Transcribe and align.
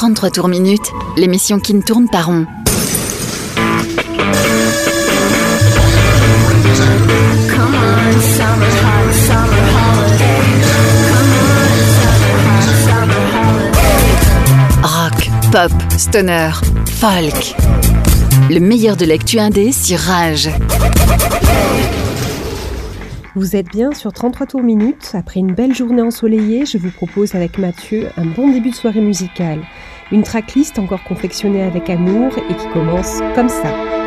33 0.00 0.30
tours 0.30 0.48
minutes, 0.48 0.92
l'émission 1.18 1.60
qui 1.60 1.74
ne 1.74 1.82
tourne 1.82 2.08
pas 2.08 2.22
rond. 2.22 2.46
Rock, 14.82 15.28
pop, 15.52 15.70
stoner, 15.98 16.52
folk. 16.86 17.54
Le 18.48 18.58
meilleur 18.58 18.96
de 18.96 19.04
l'actu 19.04 19.38
indé 19.38 19.70
sur 19.70 19.98
Rage. 19.98 20.48
Vous 23.36 23.54
êtes 23.54 23.68
bien 23.68 23.92
sur 23.92 24.12
33 24.12 24.46
tours 24.48 24.62
minutes. 24.62 25.12
Après 25.14 25.38
une 25.38 25.54
belle 25.54 25.74
journée 25.74 26.02
ensoleillée, 26.02 26.66
je 26.66 26.78
vous 26.78 26.90
propose 26.90 27.34
avec 27.34 27.58
Mathieu 27.58 28.08
un 28.16 28.24
bon 28.24 28.50
début 28.50 28.70
de 28.70 28.74
soirée 28.74 29.00
musicale. 29.00 29.60
Une 30.12 30.22
tracklist 30.24 30.78
encore 30.78 31.04
confectionnée 31.04 31.62
avec 31.62 31.88
amour 31.88 32.32
et 32.50 32.54
qui 32.54 32.68
commence 32.72 33.20
comme 33.34 33.48
ça. 33.48 33.99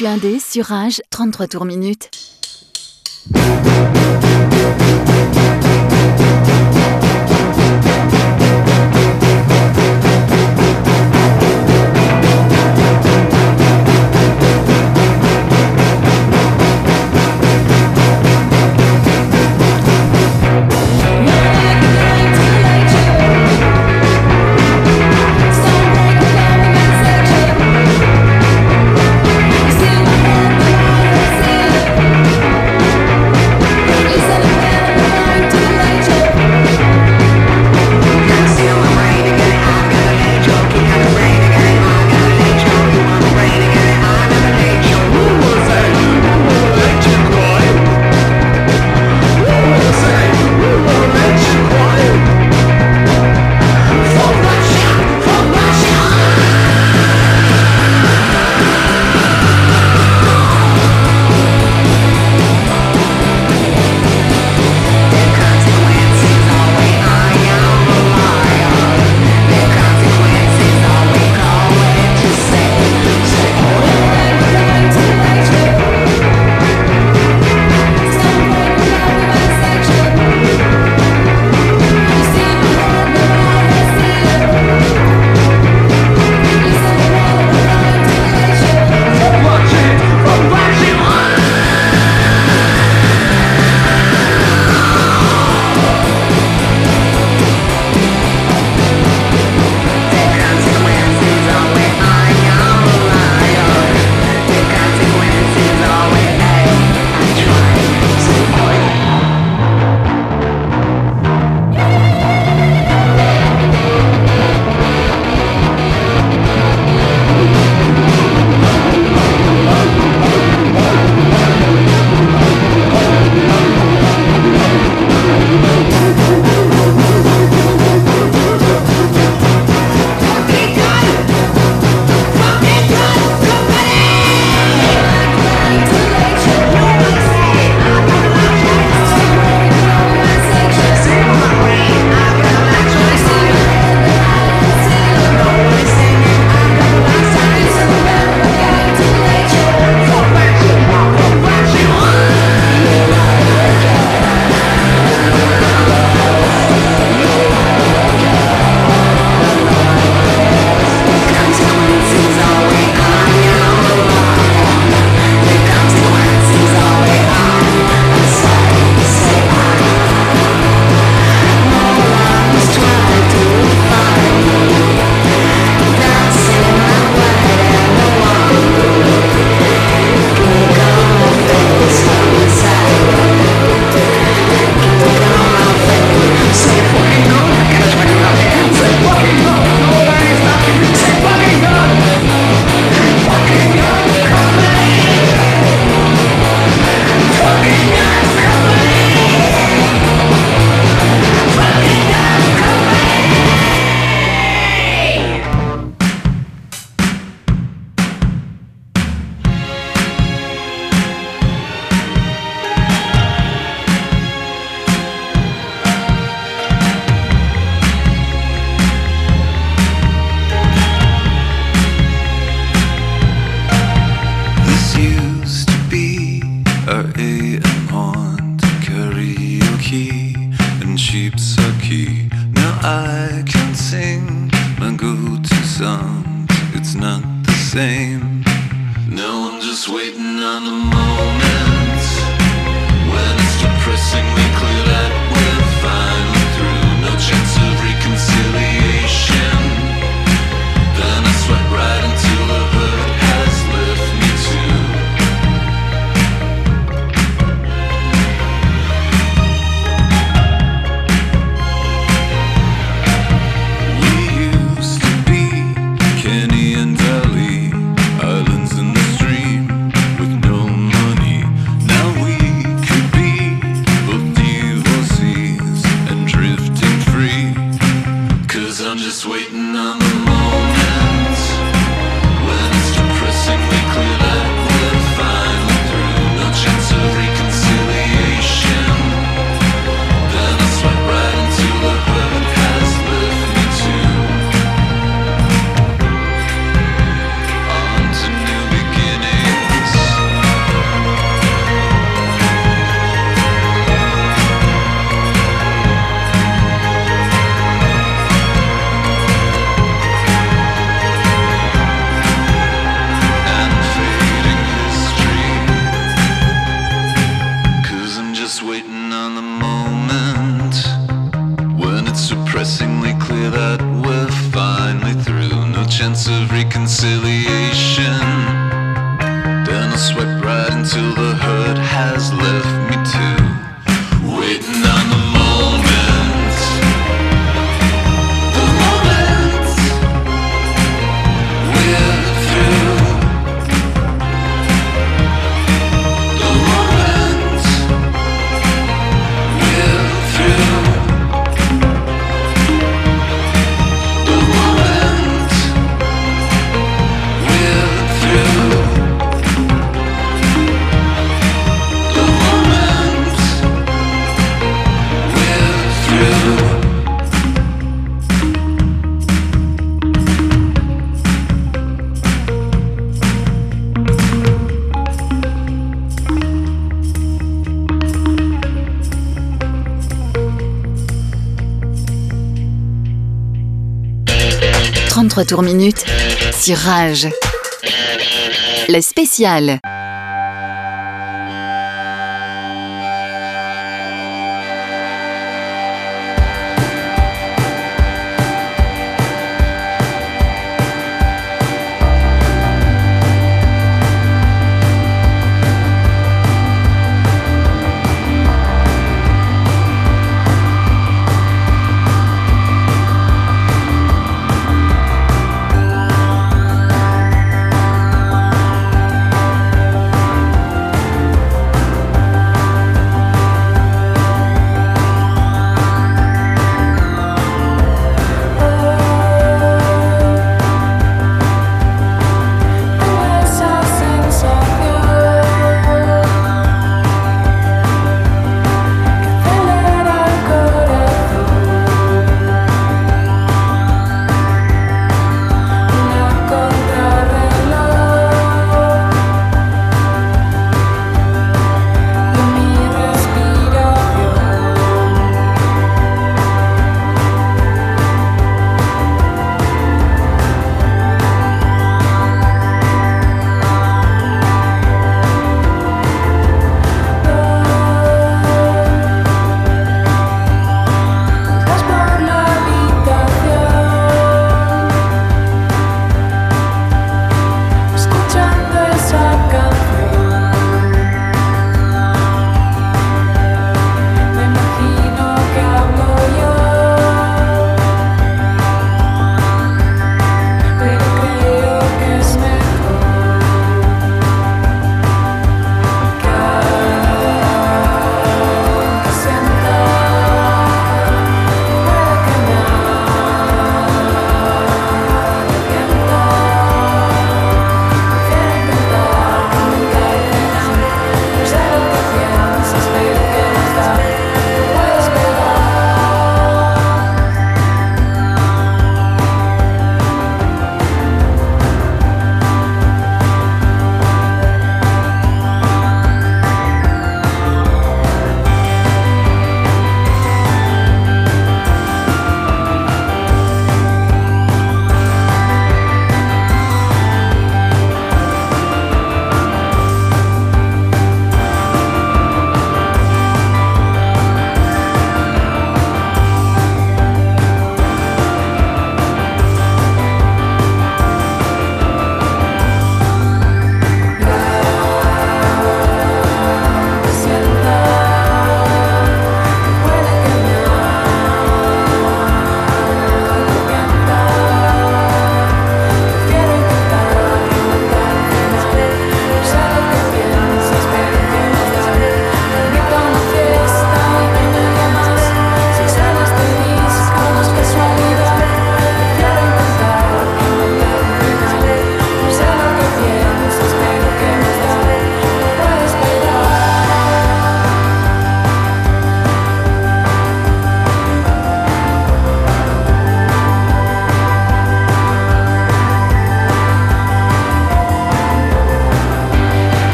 Meilleur 0.00 0.16
de 0.16 0.22
l'actu 0.22 0.26
indé 0.28 0.38
sur 0.38 0.66
Rage 0.66 1.00
33 1.10 1.48
tours 1.48 1.64
minutes. 1.64 2.37
33 385.38 385.44
tours 385.44 385.62
minutes 385.62 386.04
sur 386.58 386.76
Rage. 386.78 387.28
La 388.88 389.00
spéciale. 389.00 389.78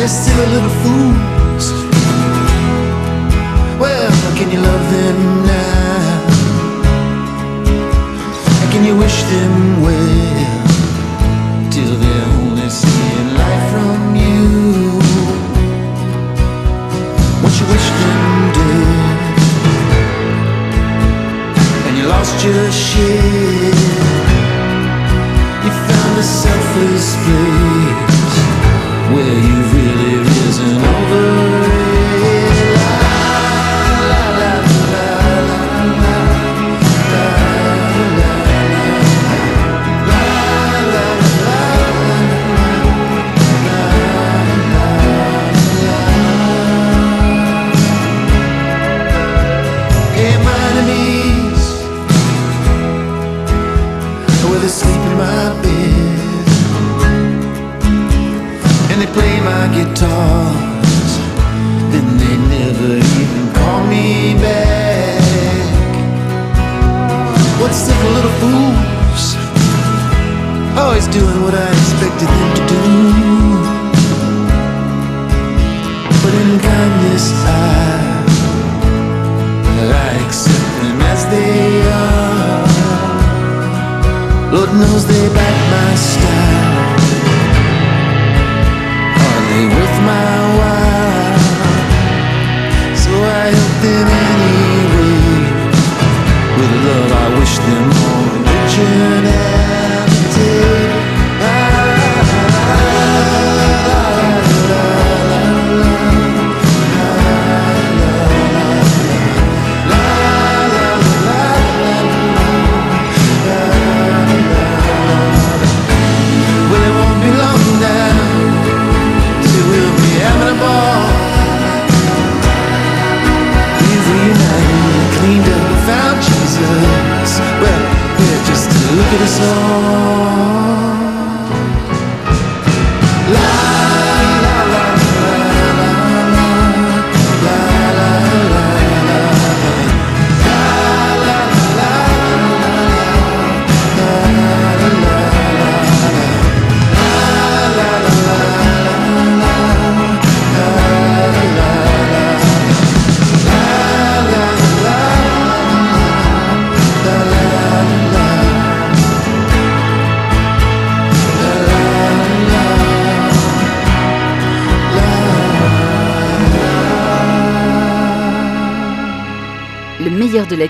They're 0.00 0.08
still 0.08 0.40
a 0.40 0.48
little 0.54 0.70
fools. 0.80 1.72
Well, 3.78 4.10
can 4.34 4.50
you 4.50 4.58
love 4.62 4.90
them? 4.90 5.39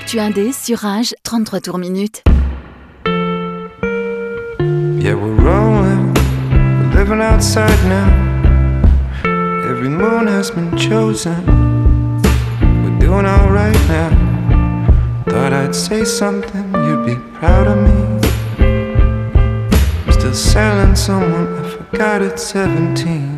L'actu 0.00 0.18
indé 0.18 0.50
sur 0.50 0.78
Rage, 0.78 1.14
33 1.24 1.60
tours 1.60 1.76
minutes. 1.78 2.22
Yeah, 4.98 5.14
we're 5.14 5.34
rolling, 5.34 6.14
we're 6.14 6.94
living 6.94 7.20
outside 7.20 7.78
now. 7.86 8.08
Every 9.68 9.90
moon 9.90 10.26
has 10.26 10.50
been 10.50 10.74
chosen. 10.78 11.44
We're 12.82 12.98
doing 12.98 13.26
alright 13.26 13.76
now. 13.88 14.10
Thought 15.28 15.52
I'd 15.52 15.74
say 15.74 16.06
something, 16.06 16.72
you'd 16.72 17.04
be 17.04 17.16
proud 17.38 17.66
of 17.66 17.76
me. 17.76 17.92
I'm 20.06 20.12
still 20.12 20.32
selling 20.32 20.96
someone 20.96 21.62
I 21.62 21.68
forgot 21.68 22.22
at 22.22 22.40
17. 22.40 23.29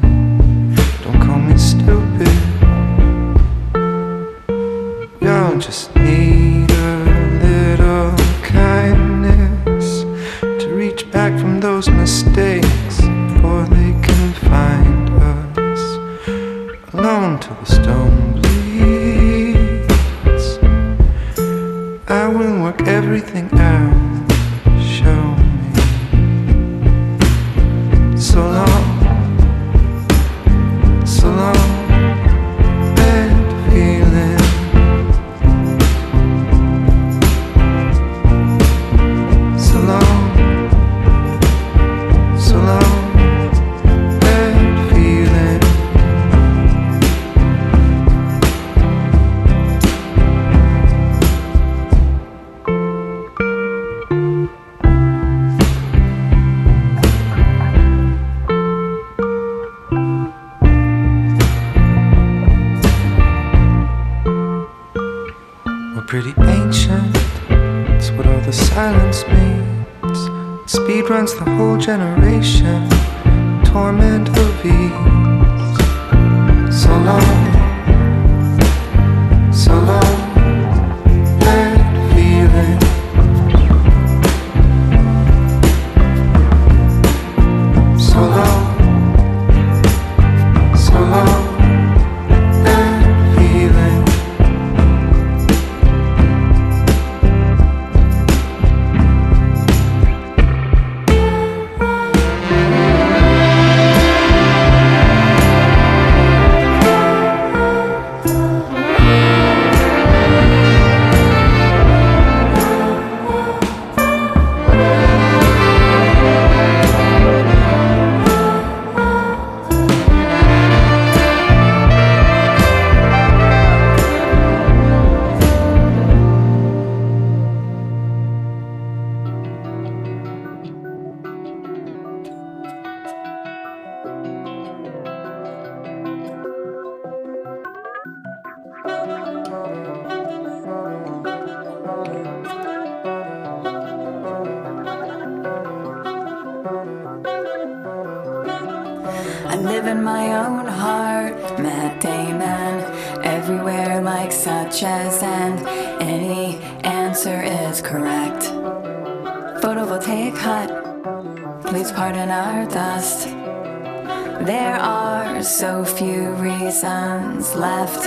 few 166.02 166.30
reasons 166.32 167.54
left. 167.54 168.02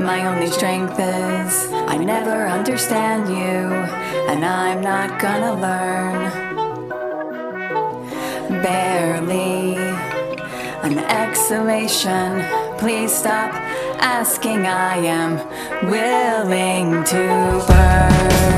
My 0.00 0.26
only 0.26 0.46
strength 0.46 0.98
is 0.98 1.52
I 1.94 1.98
never 1.98 2.46
understand 2.46 3.28
you, 3.28 3.58
and 4.30 4.42
I'm 4.42 4.80
not 4.80 5.20
gonna 5.20 5.54
learn. 5.66 6.18
Barely 8.62 9.76
an 10.86 10.98
exclamation. 11.24 12.42
Please 12.78 13.12
stop 13.12 13.52
asking, 14.00 14.66
I 14.66 14.96
am 15.18 15.32
willing 15.90 17.04
to 17.04 17.64
burn. 17.68 18.57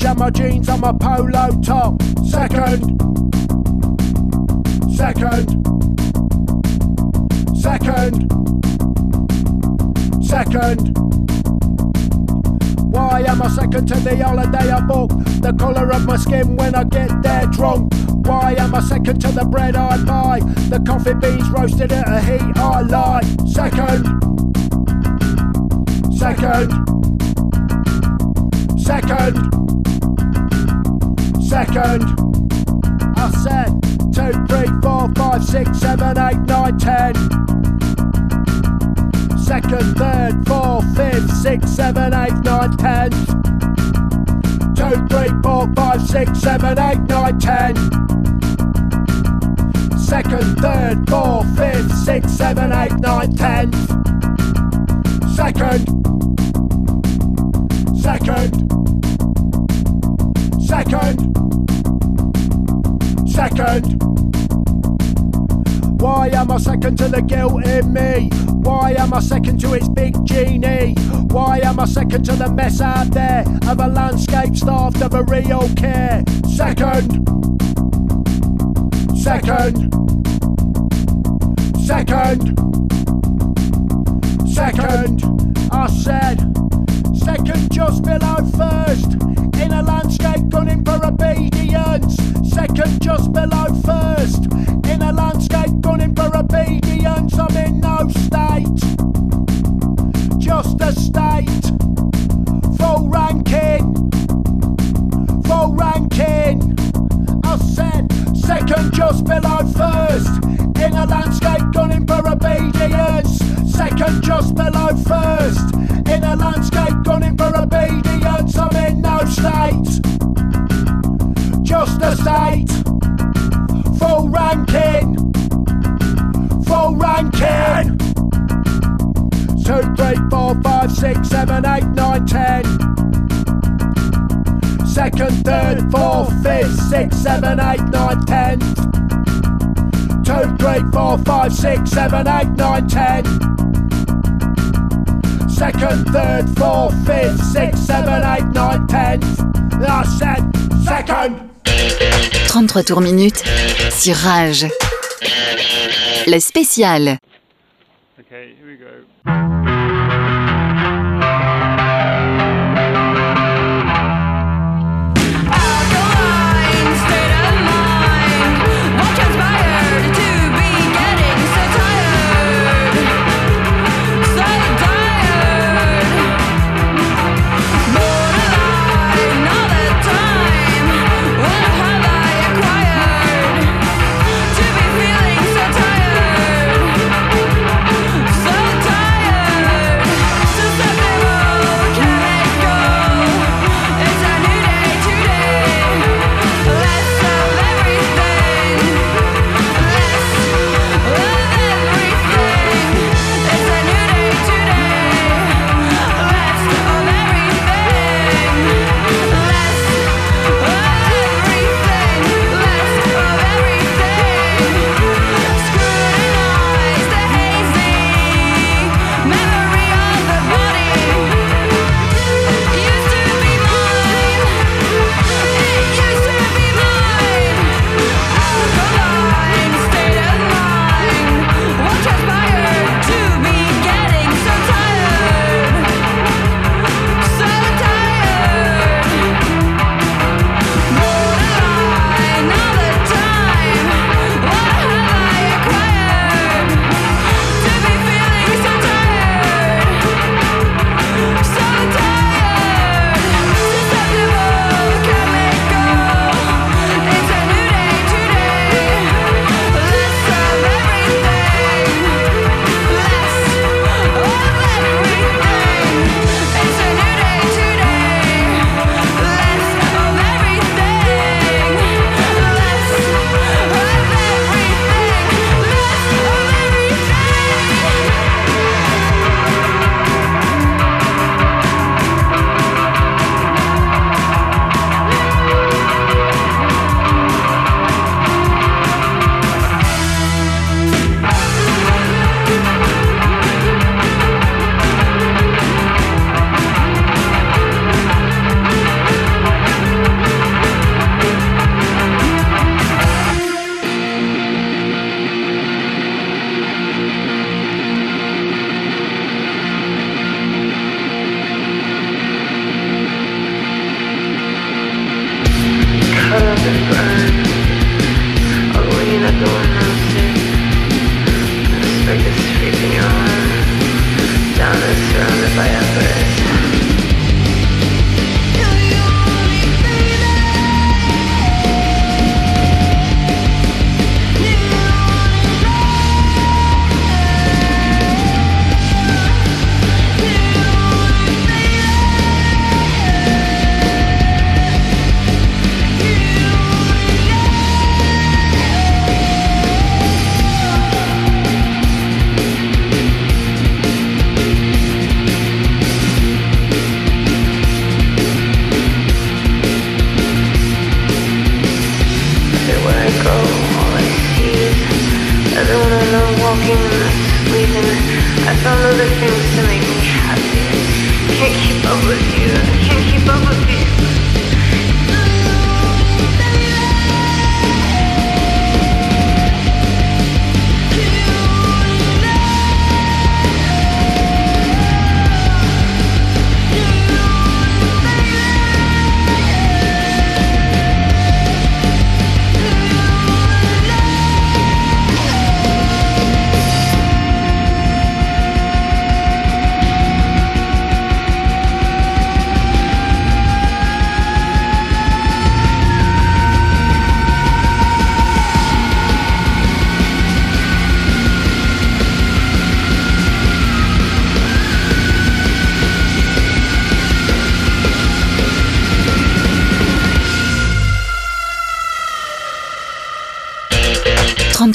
watch 0.00 0.10
and 0.10 0.18
my 0.18 0.30
jeans 0.30 0.68
and 0.68 0.80
my 0.80 0.92
polo 0.92 1.60
top. 1.62 2.02
Second. 2.24 3.00
Second. 4.94 5.66
Second. 7.56 8.30
Second. 10.22 10.98
Why 12.92 13.24
am 13.26 13.42
I 13.42 13.48
second 13.48 13.86
to 13.88 13.94
the 14.00 14.16
holiday 14.22 14.70
I 14.70 14.80
book? 14.80 15.10
The 15.40 15.54
colour 15.58 15.92
of 15.92 16.06
my 16.06 16.16
skin 16.16 16.56
when 16.56 16.74
I 16.74 16.84
get 16.84 17.22
there 17.22 17.46
drunk. 17.46 17.92
Why 18.26 18.54
am 18.58 18.74
I 18.74 18.80
second 18.80 19.20
to 19.22 19.28
the 19.28 19.44
bread 19.44 19.76
I 19.76 20.02
buy? 20.04 20.40
The 20.68 20.80
coffee 20.86 21.14
beans 21.14 21.48
roasted 21.50 21.92
at 21.92 22.08
a 22.08 22.20
heat 22.20 22.56
I 22.56 22.80
like. 22.82 23.24
Second. 23.46 24.06
Second. 26.16 26.70
Second. 28.78 29.59
Second. 31.50 32.04
I 33.16 33.28
said 33.42 33.82
two, 34.14 34.30
three, 34.46 34.68
four, 34.80 35.10
five, 35.16 35.44
six, 35.44 35.80
seven, 35.80 36.16
eight, 36.16 36.38
nine, 36.46 36.78
ten. 36.78 37.12
Second, 39.36 39.96
third, 39.98 40.46
fourth, 40.46 40.96
fifth, 40.96 41.28
sixth, 41.42 41.68
seven, 41.74 42.14
eight, 42.14 42.34
nine, 42.44 42.76
ten. 42.76 43.10
Two, 44.76 44.94
three, 45.08 45.30
four, 45.42 45.66
five, 45.74 46.00
six, 46.06 46.38
seven, 46.38 46.78
eight, 46.78 47.00
nine, 47.08 47.36
ten. 47.40 47.74
Second, 49.98 50.56
third, 50.60 51.10
fourth, 51.10 51.56
fifth, 51.56 51.92
sixth, 52.04 52.30
seven, 52.30 52.70
eight, 52.70 52.92
nine, 53.00 53.34
ten. 53.34 53.72
Second. 55.34 55.84
Second. 58.00 58.70
Second. 60.62 61.39
Second. 63.40 64.02
Why 65.98 66.28
am 66.28 66.50
I 66.50 66.58
second 66.58 66.98
to 66.98 67.08
the 67.08 67.22
guilt 67.22 67.64
in 67.64 67.90
me? 67.90 68.28
Why 68.52 68.92
am 68.98 69.14
I 69.14 69.20
second 69.20 69.62
to 69.62 69.72
its 69.72 69.88
big 69.88 70.14
genie? 70.26 70.92
Why 71.30 71.60
am 71.60 71.80
I 71.80 71.86
second 71.86 72.26
to 72.26 72.32
the 72.32 72.52
mess 72.52 72.82
out 72.82 73.12
there 73.12 73.46
of 73.66 73.80
a 73.80 73.88
landscape 73.88 74.54
starved 74.54 75.00
of 75.00 75.14
a 75.14 75.22
real 75.22 75.66
care? 75.74 76.22
Second. 76.54 77.26
Second. 79.16 79.90
Second. 81.80 82.58
Second. 84.52 85.24
I 85.72 85.86
said. 85.86 86.40
Second 87.16 87.72
just 87.72 88.02
below 88.02 88.36
first. 88.54 89.14
In 89.62 89.72
a 89.72 89.82
landscape 89.82 90.46
gunning 90.50 90.84
for 90.84 91.02
obedience. 91.02 92.39
Second 92.50 93.00
just 93.00 93.32
below 93.32 93.66
first. 93.84 94.46
In 94.86 95.02
a 95.02 95.12
landscape 95.12 95.80
gunning 95.80 96.14
for 96.16 96.36
obedience. 96.36 97.38
I'm 97.38 97.56
in 97.56 97.78
no 97.78 98.08
state. 98.08 98.80
Just 100.38 100.80
a 100.80 100.92
state. 100.92 101.64
Full 102.76 103.08
ranking. 103.08 103.94
Full 105.44 105.74
ranking. 105.74 106.76
I 107.44 107.56
said 107.58 108.10
second 108.36 108.94
just 108.94 109.24
below 109.26 109.64
first. 109.72 110.44
In 110.82 110.92
a 110.94 111.06
landscape 111.06 111.72
gunning 111.72 112.04
for 112.04 112.28
obedience. 112.28 113.38
Second 113.72 114.24
just 114.24 114.56
below 114.56 114.88
first. 115.06 115.72
In 116.08 116.24
a 116.24 116.34
landscape 116.34 117.02
gunning 117.04 117.36
for 117.36 117.56
obedience. 117.56 118.56
I'm 118.58 118.76
in 118.76 119.02
no 119.02 119.24
state. 119.26 120.09
A 122.02 122.16
state. 122.16 122.70
Full 123.98 124.30
ranking. 124.30 125.16
Full 126.64 126.96
ranking. 126.96 127.98
Two, 129.62 129.82
three, 129.94 130.16
four, 130.30 130.60
five, 130.62 130.90
six, 130.90 131.28
seven, 131.28 131.66
eight, 131.66 131.84
nine, 131.88 132.24
ten. 132.26 132.64
Second, 134.86 135.44
third, 135.44 135.90
fourth, 135.92 136.42
fifth, 136.42 136.80
sixth, 136.88 137.20
seven, 137.20 137.60
eight, 137.60 137.82
nine, 137.82 138.24
ten. 138.24 138.58
Two, 140.24 140.56
three, 140.56 140.82
four, 140.92 141.18
five, 141.18 141.52
six, 141.52 141.90
seven, 141.90 142.26
eight, 142.26 142.48
nine, 142.56 142.88
ten. 142.88 143.24
Second, 145.50 146.06
third, 146.06 146.48
fourth, 146.56 146.94
fifth, 147.06 147.44
sixth, 147.52 147.84
seven, 147.84 148.22
eight, 148.24 148.46
nine, 148.54 148.86
ten. 148.86 149.22
I 149.82 150.04
said 150.18 150.50
second. 150.82 151.49
33 152.46 152.82
tours 152.82 153.00
minutes 153.00 153.42
sur 153.90 154.14
Rage. 154.16 154.66
La 156.26 156.40
spéciale. 156.40 157.18
Here 158.30 158.54
we 158.64 158.76
go. 158.76 159.59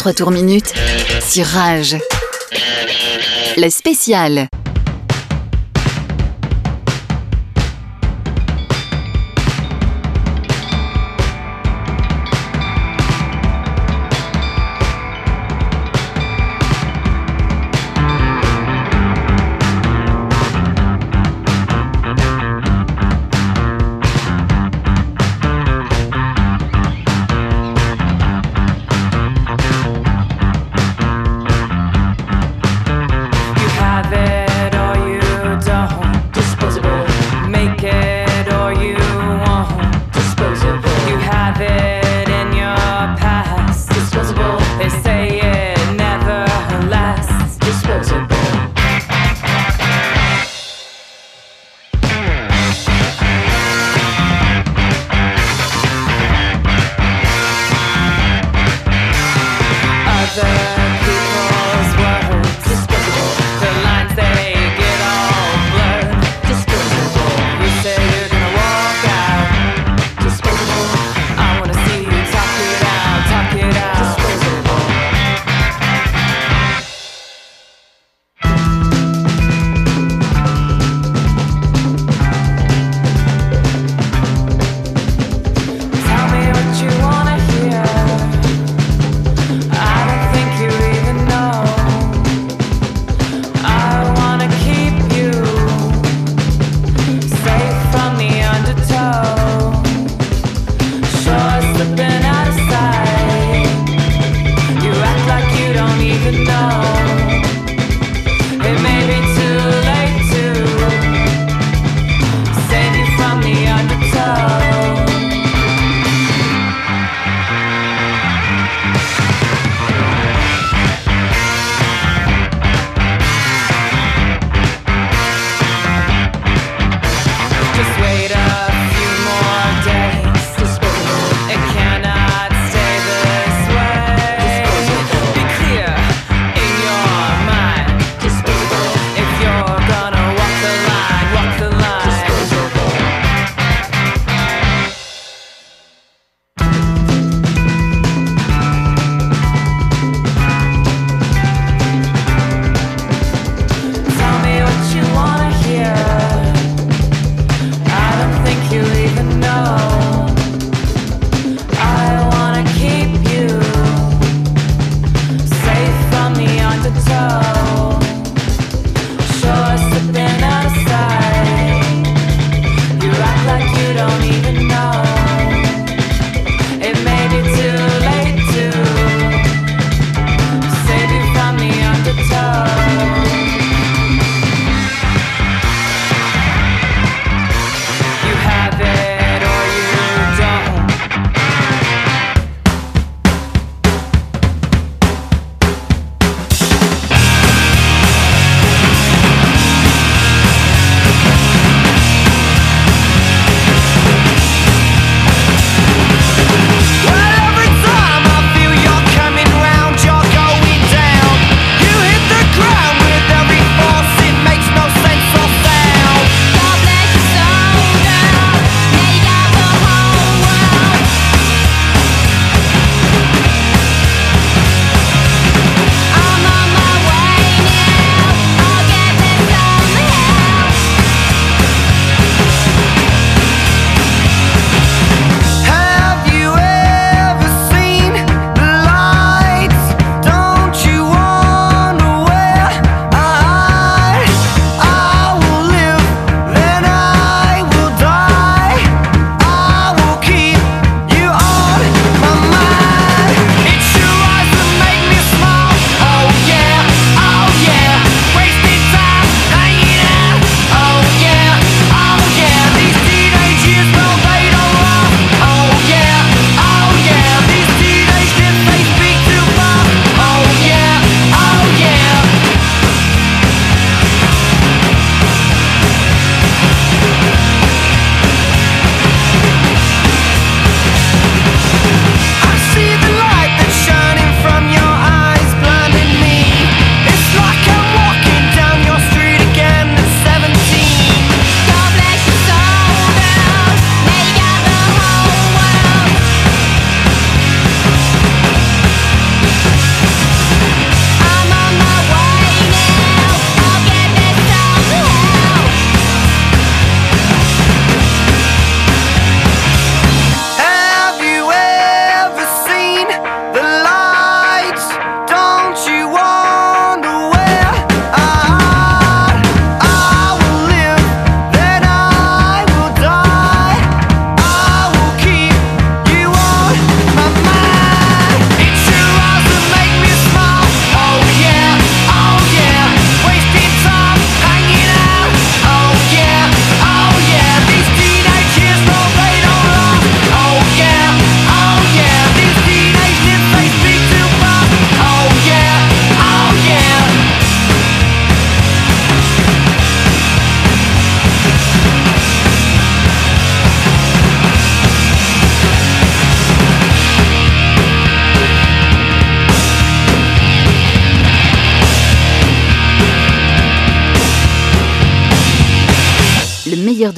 33 0.06 0.14
tours 0.14 0.32
minutes 0.32 0.72
sur 1.28 1.48
Rage. 1.48 1.98
La 3.58 3.72
spéciale. 3.72 4.50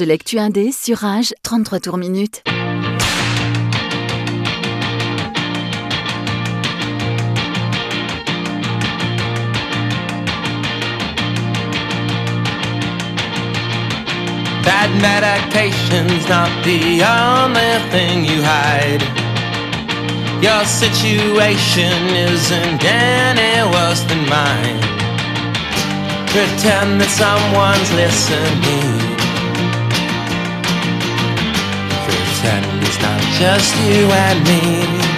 l'actu 0.08 0.38
indé 0.38 0.72
sur 0.72 0.96
Rage, 0.98 1.34
33 1.42 1.80
tours 1.80 1.98
minutes. 1.98 2.42
Bad 14.64 14.90
medication's 15.02 16.26
not 16.26 16.48
the 16.64 17.04
only 17.04 17.74
thing 17.90 18.24
you 18.24 18.42
hide. 18.42 19.04
Your 20.42 20.64
situation 20.64 21.92
isn't 22.16 22.82
any 22.82 23.62
worse 23.74 24.02
than 24.04 24.24
mine. 24.26 24.80
Pretend 26.28 27.00
that 27.00 27.10
someone's 27.10 27.92
listening 27.92 29.17
it's 32.44 33.00
not 33.00 33.20
just 33.38 33.74
you 33.84 34.06
and 34.10 34.44
me. 34.44 35.17